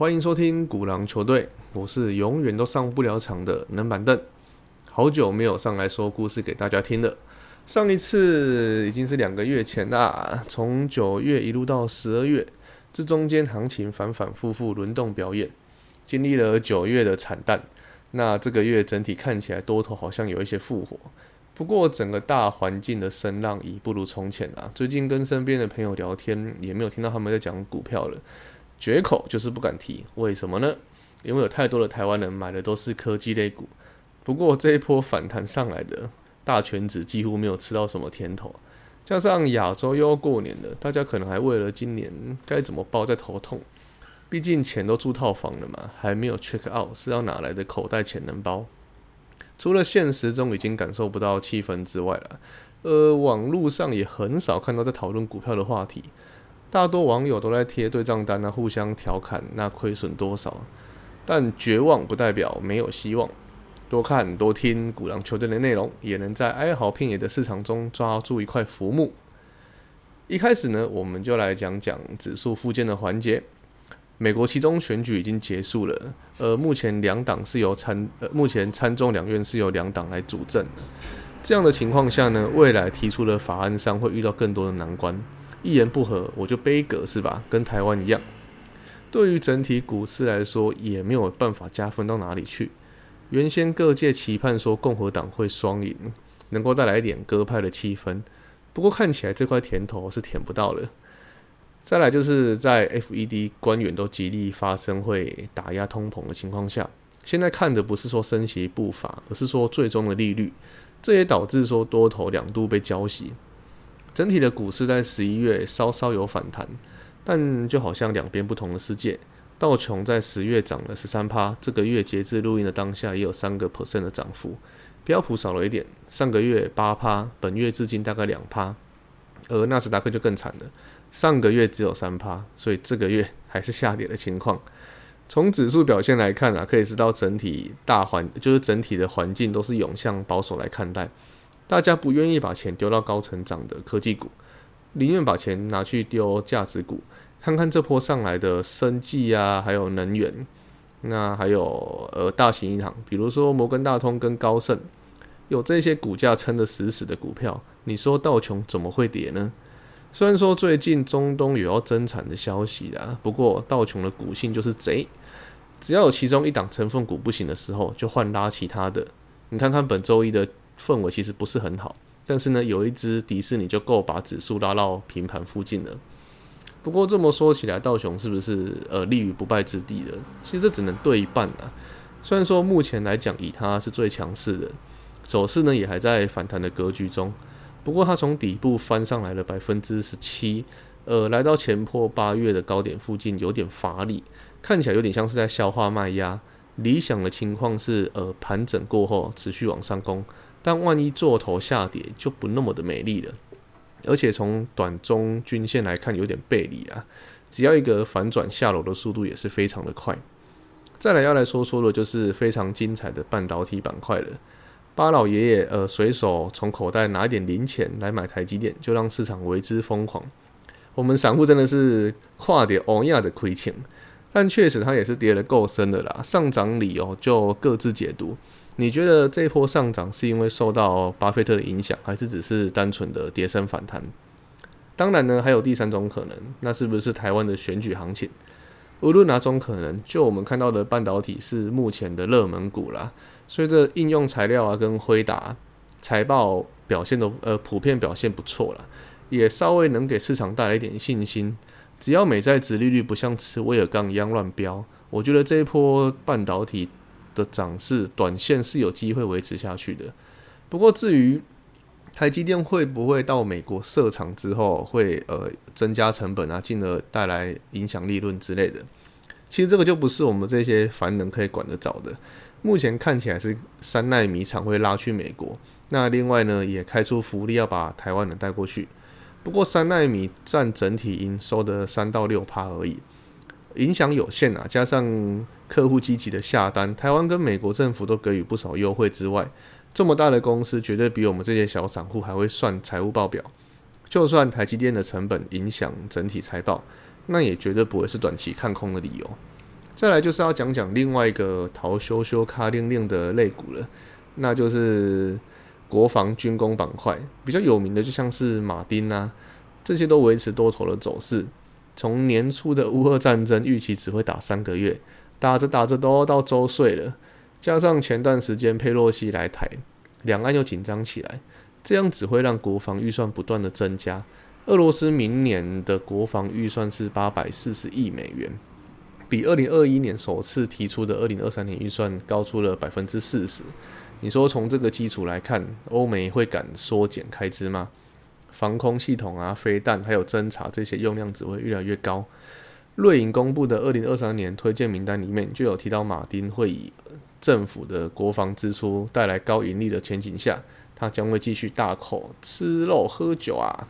[0.00, 4.18] 欢迎收听古狼球队，我是永远都上不了场的冷板凳。
[4.90, 7.18] 好久没有上来说故事给大家听了，
[7.66, 10.42] 上一次已经是两个月前啦。
[10.48, 12.46] 从九月一路到十二月，
[12.94, 15.50] 这中间行情反反复复轮动表演，
[16.06, 17.62] 经历了九月的惨淡。
[18.12, 20.98] 那这个月整体看起来多头好像有一些复活，
[21.54, 24.70] 不过整个大环境的声浪已不如从前啊。
[24.74, 28.18] 最近跟身边的朋友聊天，也没有听到他们在讲股票了，
[28.80, 30.04] 绝口就是不敢提。
[30.16, 30.74] 为什么呢？
[31.22, 33.68] 因为有太多的台湾人买的都是科技类股。
[34.24, 36.10] 不过这一波反弹上来的
[36.42, 38.54] 大圈子几乎没有吃到什么甜头，
[39.04, 43.60] 加上亚洲又要过年了，大家可能还为了今年该怎么包在头痛。
[44.28, 48.66] 毕竟钱都住套房了嘛，还没有 check out，是要哪来的口袋钱能包？
[49.58, 52.40] 除了现实中已经感受不到气氛之外了，
[52.82, 56.04] 呃，网络上也很少看到在讨论股票的话题，
[56.70, 60.56] 大多网友都在贴对账单啊，互相调侃那亏损多少。
[61.26, 63.28] 但绝望不代表没有希望，
[63.88, 69.12] 多看多听股狼球队的内容，也能在哀嚎遍野的市场中抓住一块浮木。
[70.26, 73.42] 一开始呢，我们就来讲讲指数附件的环节。
[74.18, 80.82] 美国其中选举已经结束了，呃，目前两党是由参呃，目前参众两院是由两党来主政的。
[81.42, 85.18] 这样的情况下呢，未来提出的法案上会遇到更多的难关，
[85.62, 87.42] 一言不合我就背格是吧？
[87.50, 88.20] 跟台湾一样。
[89.10, 92.70] 对于整体股市来说，也没有办法加分到哪里去。
[93.30, 95.96] 原先各界期盼说共和党会双赢，
[96.50, 98.22] 能够带来一点鸽派的气氛，
[98.72, 100.90] 不过看起来这块甜头是舔不到了。
[101.82, 106.88] 再来就是在 FED 官员都极力发声会打压通膨的情况下，
[107.24, 110.52] 现在看的不是说升息步伐，而是说最终的利率，
[111.02, 113.30] 这也导致说多头两度被浇熄，
[114.12, 116.66] 整体的股市在十一月稍稍有反弹，
[117.24, 119.18] 但就好像两边不同的世界。
[119.58, 124.56] 道琼在十月涨了十三趴，这个月截至录音的当下也有三个 percent 的涨幅，
[125.04, 128.74] 标普少了一点，上个月八趴，本月至今大概两趴，
[129.48, 130.66] 而纳斯达克就更惨了。
[131.10, 134.60] 上个月只有三趴，所以这个月还是下跌的情况。
[135.28, 141.08] 从指数表现来看啊，可以知道整体大环就是整体的环境都是涌向保守来看待。
[141.70, 144.26] 大家不愿意把钱丢到高成长的科技股，
[144.94, 147.00] 宁愿把钱拿去丢价值股。
[147.40, 150.44] 看看这波上来的生技啊，还有能源，
[151.02, 154.80] 那还有呃大型银行，比如说摩根大通跟高盛，
[155.46, 159.52] 有这些股价撑得死死的股票，你说道琼怎么会跌呢？
[160.12, 165.06] 虽然说最近中东有要增产的消息啦，不过道琼的股性就是贼，
[165.80, 169.06] 只要有其中一档成分股不行的时候，就换拉其他的。
[169.50, 170.46] 你看看本周一的
[170.80, 171.94] 氛围其实不是很好，
[172.26, 175.90] 但是呢，有一只迪士尼就够把指数拉到平盘附近了。
[176.82, 180.12] 不过这么说起来，道琼是不是呃立于不败之地的？
[180.42, 181.70] 其实这只能对一半啊。
[182.22, 184.70] 虽然说目前来讲，以它是最强势的，
[185.22, 187.30] 走势呢也还在反弹的格局中。
[187.84, 190.64] 不过它从底部翻上来了百分之十七，
[191.04, 194.24] 呃，来到前破八月的高点附近，有点乏力，
[194.62, 196.40] 看起来有点像是在消化卖压。
[196.76, 200.24] 理想的情况是，呃，盘整过后持续往上攻，
[200.62, 203.32] 但万一做头下跌，就不那么的美丽了。
[204.06, 207.04] 而且从短中均线来看，有点背离啊。
[207.50, 210.16] 只要一个反转下楼的速度也是非常的快。
[210.98, 214.26] 再来要来说说的，就是非常精彩的半导体板块了。
[214.94, 220.22] 巴老爷爷呃，随手从口袋拿一点零钱来买台积电，就让市场为之疯狂。
[220.94, 223.74] 我们散户真的是跨跌欧亚的亏欠，
[224.32, 226.20] 但确实它也是跌得够深的啦。
[226.22, 228.36] 上涨理由就各自解读。
[228.76, 234.02] 你觉得这一波上涨是因为受到巴菲特的影响，还是只是单纯的跌升反弹？
[234.96, 238.28] 当然呢，还有第三种可能，那是不是台湾的选举行情？
[239.00, 243.12] 无论哪种可能，就我们看到的半导体是目前的热门股啦。
[243.48, 245.56] 随着应用材料啊跟辉达
[246.02, 248.86] 财报表现都呃普遍表现不错了，
[249.30, 251.56] 也稍微能给市场带来一点信心。
[251.98, 256.88] 只要美债值利率不像吃威尔刚一样乱飙，我觉得这一波半导体
[257.40, 260.12] 的涨势短线是有机会维持下去的。
[260.68, 261.40] 不过至于
[262.12, 268.80] 台积电会不会到美国设厂之后会呃增加成本啊，进而带来影响利润之类的，
[269.48, 272.16] 其实这个就不是我们这些凡人可以管得着的。
[272.62, 275.58] 目前看起来是三纳米厂会拉去美国，
[275.88, 278.86] 那另外呢也开出福利要把台湾人带过去。
[279.42, 282.98] 不过三纳米占整体营收的三到六趴而已，
[283.76, 284.66] 影响有限啊。
[284.68, 289.50] 加上客户积极的下单，台湾跟美国政府都给予不少优惠之外。
[289.92, 293.42] 这么大的公司，绝对比我们这些小散户还会算财务报表。
[294.08, 296.82] 就算台积电的成本影响整体财报，
[297.26, 299.30] 那也绝对不会是短期看空的理由。
[299.94, 303.88] 再来就是要讲讲另外一个逃修修卡令令的类股了，
[304.36, 305.38] 那就是
[305.88, 309.30] 国防军工板块，比较有名的就像是马丁啊，
[309.84, 311.44] 这些都维持多头的走势。
[312.00, 314.98] 从年初的乌俄战争预期只会打三个月，
[315.38, 317.14] 打着打着都要到周岁了，
[317.60, 319.68] 加上前段时间佩洛西来台，
[320.22, 321.40] 两岸又紧张起来，
[321.84, 324.24] 这样只会让国防预算不断的增加。
[324.64, 328.50] 俄罗斯明年的国防预算是八百四十亿美元。
[329.28, 333.62] 比二零二一年首次提出的二零二三年预算高出了百分之四十。
[334.20, 337.90] 你说从这个基础来看，欧美会敢缩减开支吗？
[338.52, 342.24] 防空系统啊、飞弹还有侦察这些用量只会越来越高。
[342.96, 346.92] 瑞银公布的二零二三年推荐名单里面就有提到，马丁会以
[347.40, 350.60] 政府的国防支出带来高盈利的前景下，
[350.94, 353.88] 他将会继续大口吃肉喝酒啊。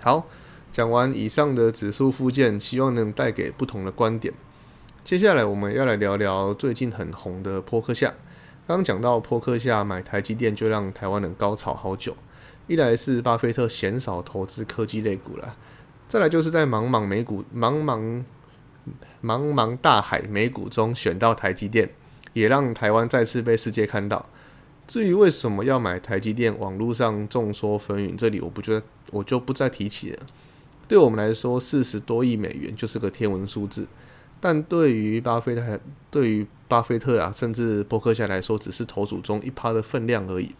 [0.00, 0.26] 好，
[0.72, 4.34] 讲完以上的指数附件，希望能带给不同的观点。
[5.04, 8.08] 接下来我们要来聊聊最近很红的坡克夏。
[8.66, 12.16] 刚刚讲到坡克夏买台积电，就让台湾人高潮好久。
[12.66, 15.56] 一来是巴菲特鲜少投资科技类股了，
[16.08, 18.24] 再来就是在茫茫美股、茫茫
[19.22, 21.90] 茫茫大海美股中选到台积电，
[22.32, 24.26] 也让台湾再次被世界看到。
[24.86, 30.18] 至于为什么要买台积电，网络上众说纷纭，这里我不觉得，我就不再提起了。
[30.86, 33.86] 对我们来说，四十多亿美元就是个天文数字。
[34.40, 35.80] 但对于巴菲特，
[36.10, 40.54] 对于巴菲特啊，甚至伯克夏来说，只是投组中一趴的分量而已。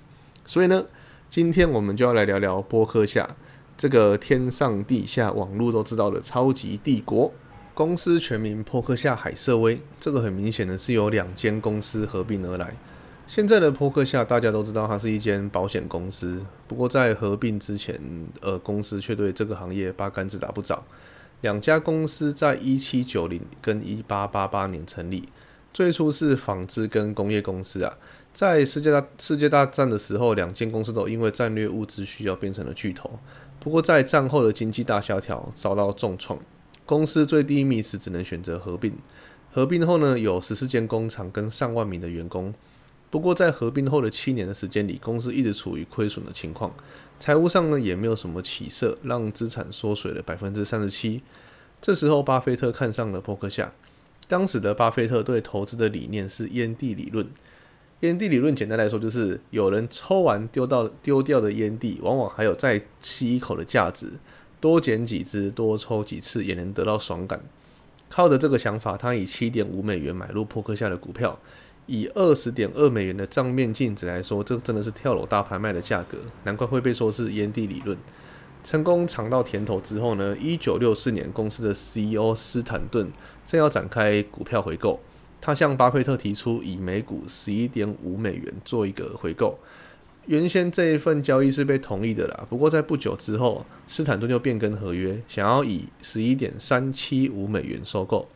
[0.47, 0.87] 所以呢，
[1.35, 3.29] 今天我们就要来聊聊波克夏
[3.77, 7.33] 这个天上地下网络都知道的超级帝国
[7.75, 9.81] 公司全名伯克夏海瑟威。
[9.99, 12.73] 这个很明显的是由两间公司合并而来。
[13.27, 16.41] 现在的伯克夏大家都知道，它是一间保险公司。
[16.69, 18.01] 不过在合并之前，
[18.41, 20.85] 呃，公司却对这个行业八竿子打不着。
[21.41, 25.29] 两家公司在一七九零跟一八八八年成立，
[25.73, 27.93] 最初是纺织跟工业公司啊。
[28.35, 33.09] 在世界大世界大战的时候，两间公司都因为战略物资需要变成了巨头。
[33.61, 36.37] 不过在战后的经济大萧条遭到重创，
[36.85, 38.93] 公司最低密时只能选择合并。
[39.53, 42.53] 合并后呢，有十四间工厂跟上万名的员工。
[43.09, 46.75] 不过在合并后的七年的时间里，公司一直处于亏损的情况。
[47.21, 51.23] 财务上呢也没有什么起色，让资产缩水了百分之三十七。
[51.81, 53.73] 这时候，巴菲特看上了伯克夏。
[54.27, 57.25] 当时的巴菲特对投资的理念是烟蒂理论。
[58.05, 64.11] 烟蒂理论简单来说，就是有人抽完丢到丢掉的烟蒂，往往还有再吸一口的价值。
[64.61, 67.41] 多捡几支，多抽几次，也能得到爽感。
[68.11, 71.39] 靠着这个想法，他以七点五美元买入伯克下的股票。
[71.87, 77.97] 以二十点二美元的账面净值来说，这真的是跳楼大拍卖的价格，难怪会被说是烟蒂理论。
[78.63, 83.11] 成功尝到甜头之后呢，一九六四年，公司的 CEO 斯坦顿
[83.47, 84.99] 正要展开股票回购，
[85.47, 89.59] 他向巴菲特提出以每股十一点五美元做一个回购。
[90.25, 98.27] 原先这一份交易是被同意的啦，不过在不久之后，斯坦顿就变更合约，想要以十一点三七五美元收购。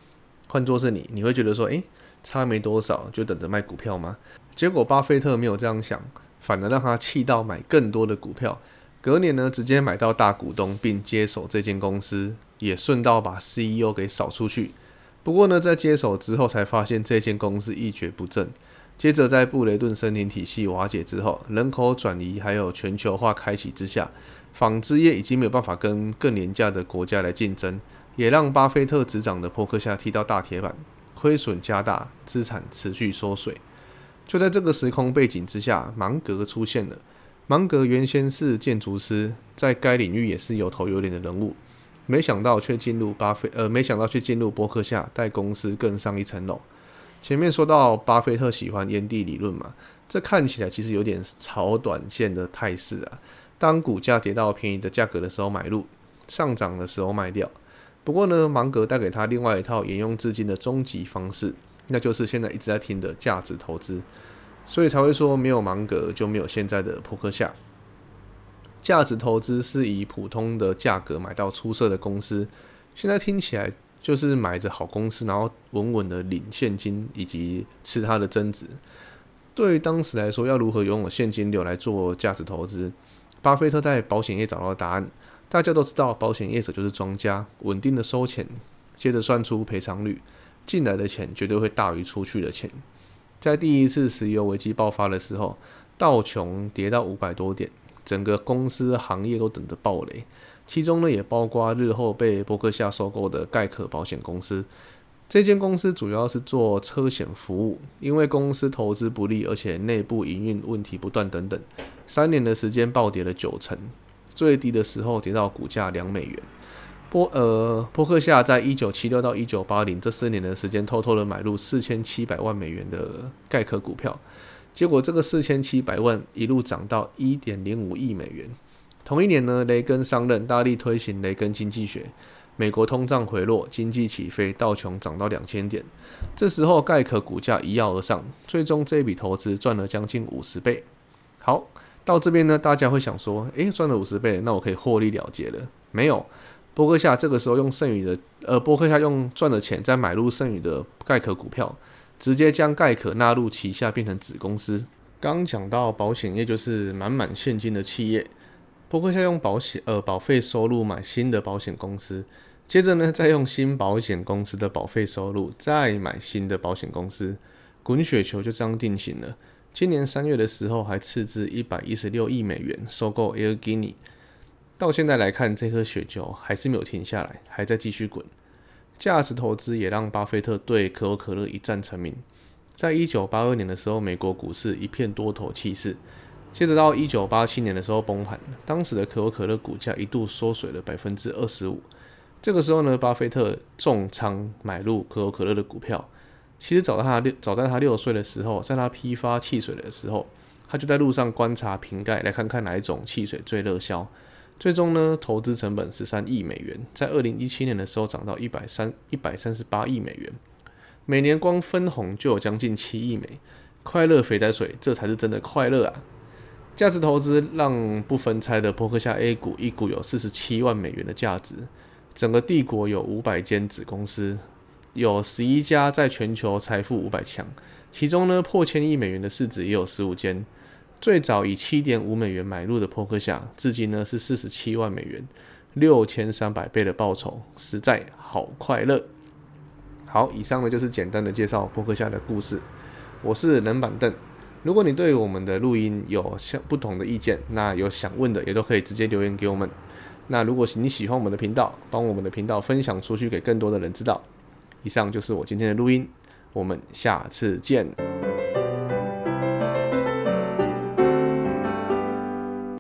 [0.49, 1.83] 换作是你，你会觉得说，诶。
[2.23, 4.19] 差没多少，就等着卖股票吗？
[4.55, 5.99] 结果巴菲特没有这样想，
[6.41, 8.61] 反而让他气到买更多的股票。
[9.01, 14.73] 隔年呢，直接买到大股东，并接手这间公司，也顺道把 CEO 给扫出去。
[15.23, 18.49] 不过呢，在接手之后，才发现这间公司一蹶不振。
[18.97, 24.11] 接着在布雷顿森林体系瓦解之后，人口转移还有全球化开启之下，
[24.53, 27.81] 纺织业已经没有办法跟更廉价的国家来竞争，
[28.17, 30.75] 也让巴菲特执掌的扑克下踢到大铁板。
[31.15, 33.61] 亏损加大，资产持续缩水。
[34.27, 36.97] 就在这个时空背景之下，芒格出现了。
[37.49, 41.57] 芒格原先是建筑师，在该领域也是有头有脸的人物，
[42.11, 46.59] 没想到却进入巴菲呃，没想到却进入伯克夏，带公司更上一层楼。
[47.21, 49.75] 前面说到巴菲特喜欢烟蒂理论嘛，
[50.09, 53.19] 这看起来其实有点炒短线的态势啊。
[53.59, 55.85] 当股价跌到便宜的价格的时候买入，
[56.29, 57.51] 上涨的时候卖掉。
[58.05, 61.55] 不过呢，芒格带给他另外一套沿用至今的终极方式，
[61.89, 64.01] 那就是现在一直在听的价值投资，
[64.67, 67.53] 所以才会说没有芒格就没有现在的扑克下。
[68.83, 72.47] 价值投资是以普通的价格买到出色的公司，
[72.95, 78.67] 现在听起来就是买着好公司，然后稳稳的领现金以及吃它的增值。
[79.55, 82.93] 对于当时来说，要如何拥有现金流来做价值投资？
[83.43, 85.09] 巴菲特在保险业找到答案。
[85.49, 88.47] 大家都知道，保险业者就是庄家，稳定的收钱，
[88.97, 90.21] 接着算出赔偿率，
[90.67, 92.71] 进来的钱绝对会大于出去的钱。
[93.41, 95.57] 在第一次石油危机爆发的时候，
[95.97, 97.71] 道琼跌到五百多点，
[98.09, 100.25] 整个公司行业都等着暴雷，
[100.67, 104.65] 其中呢也包括日后被伯克夏收购的盖克保险公司。
[105.29, 111.61] 这间公司主要是做车险服务，因为公司投资不利，而且内部营运问题不断等等，
[112.07, 113.77] 三年的时间暴跌了九成，
[114.31, 116.43] 最低的时候跌到股价两美元。
[117.11, 124.19] 波呃，波克夏在一九七六到一九八零这四年的时间，偷偷的买入四千七百万美元的盖克股票，
[124.79, 128.49] 结果这个四千七百万一路涨到一点零五亿美元。
[129.05, 132.07] 同一年呢，雷根上任，大力推行雷根经济学，
[132.55, 135.85] 美国通胀回落，经济起飞，道琼涨到两千点。
[136.37, 140.85] 这时候盖克股价一跃而上，最终这笔投资赚了将近五十倍。
[141.41, 141.67] 好，
[142.05, 145.59] 到这边呢，大家会想说，诶，赚了五十倍，那我可以获利了结了？
[145.91, 146.25] 没有。
[146.75, 151.77] 波克夏这个时候用剩余的，呃，波克夏用赚的钱再买入剩余的盖可股票，
[152.19, 154.87] 直接将盖可纳入旗下，变成子公司。
[155.21, 158.27] 刚讲到保险业就是满满现金的企业，
[158.89, 162.25] 波克夏用保险呃保费收入买新的保险公司，
[162.67, 167.37] 接着呢再用新保险公司的保费收入再买新的保险公司，
[167.83, 169.37] 滚雪球就这样定型了。
[169.75, 173.95] 今年三月的时候还斥资一百一十六亿美元收购 Air Guinea。
[174.77, 178.25] 到现在来看，这颗雪球还是没有停下来，还在继续滚。
[178.99, 182.15] 价值投资也让巴菲特对可口可乐一战成名。
[182.75, 185.97] 在一九八二年的时候，美国股市一片多头气势，
[186.53, 191.81] 接着到一九八七年的时候崩盘，当时的可口可乐股价一度缩水了百分之二十五。
[192.41, 196.09] 这个时候呢，巴菲特重仓买入可口可乐的股票。
[196.61, 200.27] 其实早在他六早在他六岁的时候，在他批发汽水的时候，
[200.69, 204.07] 他就在路上观察瓶盖，来看看哪一种汽水最热销。
[204.59, 210.33] 最终呢，投资成本十三亿美元，在二零一七年的时候涨到一百三一百三十八亿美元，
[211.07, 213.39] 每年光分红就有将近七亿美，
[213.85, 216.03] 快乐肥仔水，这才是真的快乐啊！
[216.75, 221.55] 价值投资让不分拆的伯克夏 A 股一股有四十七万美元的价值，
[222.13, 224.37] 整个帝国有五百间子公司，
[224.95, 227.47] 有十一家在全球财富五百强，
[227.93, 230.45] 其中呢破千亿美元的市值也有十五间。
[231.01, 235.27] 最早以七点五美元买入的扑克夏，至今呢是四十七万美元，
[235.75, 239.05] 六千三百倍的报酬，实在好快乐。
[240.05, 242.59] 好，以上呢就是简单的介绍扑克夏的故事。
[243.23, 244.13] 我是冷板凳。
[244.65, 249.71] 如果你对我们的录音有相不同的意见，那有想问的也都可以直接留言给我们。
[250.27, 254.21] 那如果你喜欢我们的频道，帮我们的频道分享出去给更多的人知道。
[254.83, 256.09] 以上就是我今天的录音，
[256.53, 258.18] 我们下次见。